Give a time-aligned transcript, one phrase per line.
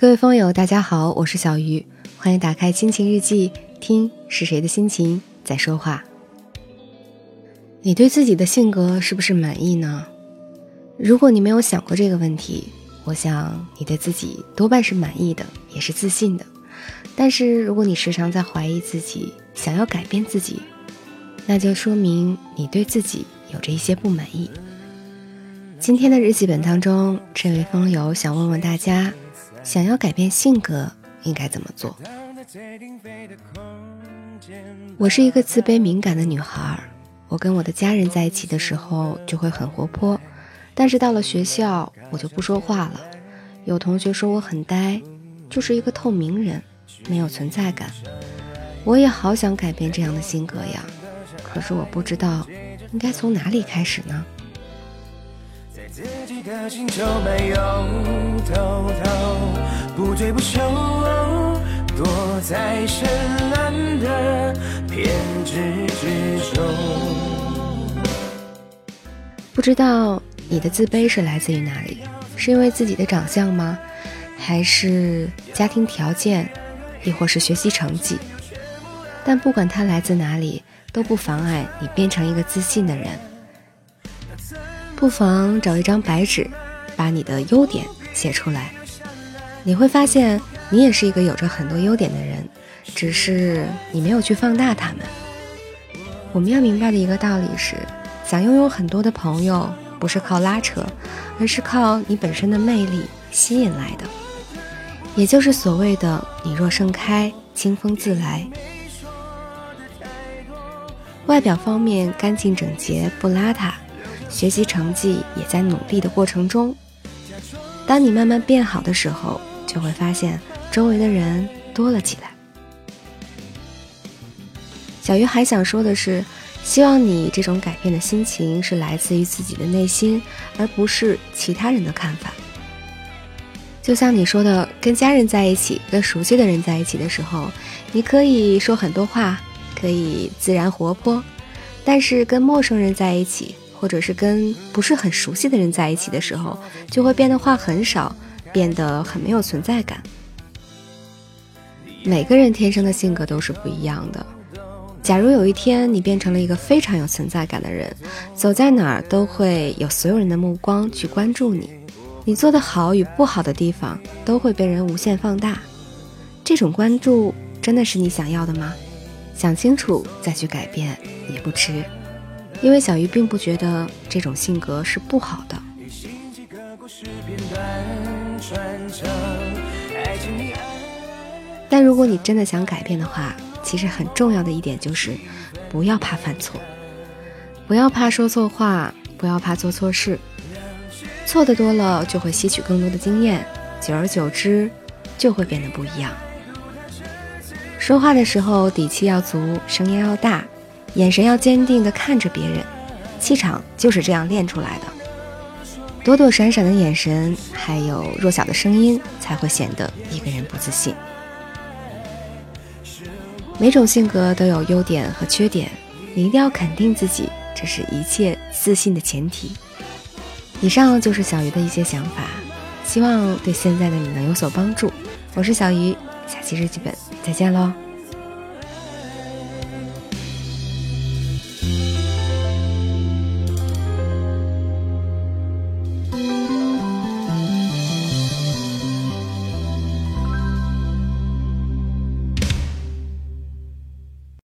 [0.00, 1.84] 各位风友，大家好，我是小鱼，
[2.16, 6.02] 欢迎打开心情日记，听是谁的心情在说话。
[7.82, 10.06] 你对自己的性格是不是满意呢？
[10.96, 12.66] 如果你没有想过这个问题，
[13.04, 16.46] 我想你对自己多半是满意的，也是自信的。
[17.14, 20.62] 但是如果你时常在怀疑自己，想要改变自己，
[21.44, 24.50] 那就说明你对自己有着一些不满意。
[25.78, 29.12] 今天的日记本当中，这位风友想问问大家。
[29.62, 30.90] 想要改变性格
[31.22, 31.96] 应该怎么做？
[34.96, 36.78] 我是一个自卑敏感的女孩，
[37.28, 40.18] 我跟我的家人在一起的时候就会很活泼，
[40.74, 43.00] 但是到了学校我就不说话了。
[43.66, 45.00] 有同学说我很呆，
[45.50, 46.62] 就是一个透明人，
[47.08, 47.90] 没有存在感。
[48.84, 50.82] 我也好想改变这样的性格呀，
[51.42, 52.46] 可是我不知道
[52.92, 54.24] 应该从哪里开始呢？
[55.88, 57.56] 自己的星球没有
[58.46, 59.38] 偷偷
[59.96, 60.60] 不追不休
[61.96, 62.06] 躲
[62.42, 63.08] 在深
[63.50, 64.52] 蓝的
[64.88, 65.08] 偏
[65.44, 66.64] 执之中。
[69.54, 72.02] 不知道你的自卑是来自于哪里
[72.36, 73.78] 是因为自己的长相吗？
[74.38, 76.48] 还是家庭条件
[77.04, 78.18] 亦或是学习成绩？
[79.24, 83.08] 但不管它来自哪里都不妨碍你变成一个自信的人。
[85.00, 86.46] 不妨找一张白纸，
[86.94, 88.70] 把你的优点写出来。
[89.64, 92.46] 你会发现，你也是一个有着很多优点的人，
[92.84, 94.98] 只是你没有去放大他们。
[96.32, 97.76] 我们要明白的一个道理是，
[98.26, 100.84] 想拥有很多的朋友，不是靠拉扯，
[101.38, 104.04] 而是靠你本身的魅力吸引来的。
[105.16, 108.46] 也就是所谓的“你若盛开，清风自来”。
[111.24, 113.70] 外表方面干净整洁，不邋遢。
[114.30, 116.74] 学习成绩也在努力的过程中。
[117.86, 120.40] 当你慢慢变好的时候，就会发现
[120.70, 122.30] 周围的人多了起来。
[125.02, 126.24] 小鱼还想说的是，
[126.62, 130.22] 希望你这种改变的心情是来自于自己的内心，
[130.56, 132.32] 而不是其他人的看法。
[133.82, 137.50] 就像你说的，跟家人在一起，跟熟悉的人在一起的时候，
[137.90, 139.40] 你可以说很多话，
[139.74, 141.20] 可以自然活泼，
[141.84, 143.56] 但是跟陌生人在一起。
[143.80, 146.58] 或者是跟不是很熟悉的人在一起的时候，
[146.90, 148.14] 就会变得话很少，
[148.52, 150.02] 变得很没有存在感。
[152.04, 154.24] 每个人天生的性格都是不一样的。
[155.02, 157.90] 假如有一天你变成了一个非常有存在感的人，
[158.34, 161.70] 走在哪儿都会有所有人的目光去关注你，
[162.26, 165.58] 你做的好与不好的地方都会被人无限放大。
[166.44, 168.74] 这种关注真的是你想要的吗？
[169.34, 170.98] 想清楚再去改变
[171.32, 171.82] 也不迟。
[172.62, 175.56] 因为小鱼并不觉得这种性格是不好的，
[181.68, 185.12] 但如果你真的想改变的话，其实很重要的一点就是
[185.70, 186.60] 不要怕犯错，
[187.66, 190.18] 不要怕说错话，不要怕做错事，
[191.24, 193.46] 错的多了就会吸取更多的经验，
[193.80, 194.70] 久而久之
[195.16, 196.12] 就会变得不一样。
[197.78, 200.44] 说话的时候底气要足，声音要大。
[200.94, 202.64] 眼神要坚定地看着别人，
[203.20, 204.86] 气场就是这样练出来的。
[206.02, 210.94] 躲躲闪闪的眼神，还有弱小的声音，才会显得一个人不自信。
[213.58, 215.70] 每种性格都有优点和缺点，
[216.14, 219.52] 你一定要肯定自己，这是一切自信的前提。
[220.62, 222.24] 以上就是小鱼的一些想法，
[222.84, 224.90] 希望对现在的你能有所帮助。
[225.34, 225.94] 我是小鱼，
[226.26, 227.70] 下期日记本再见喽。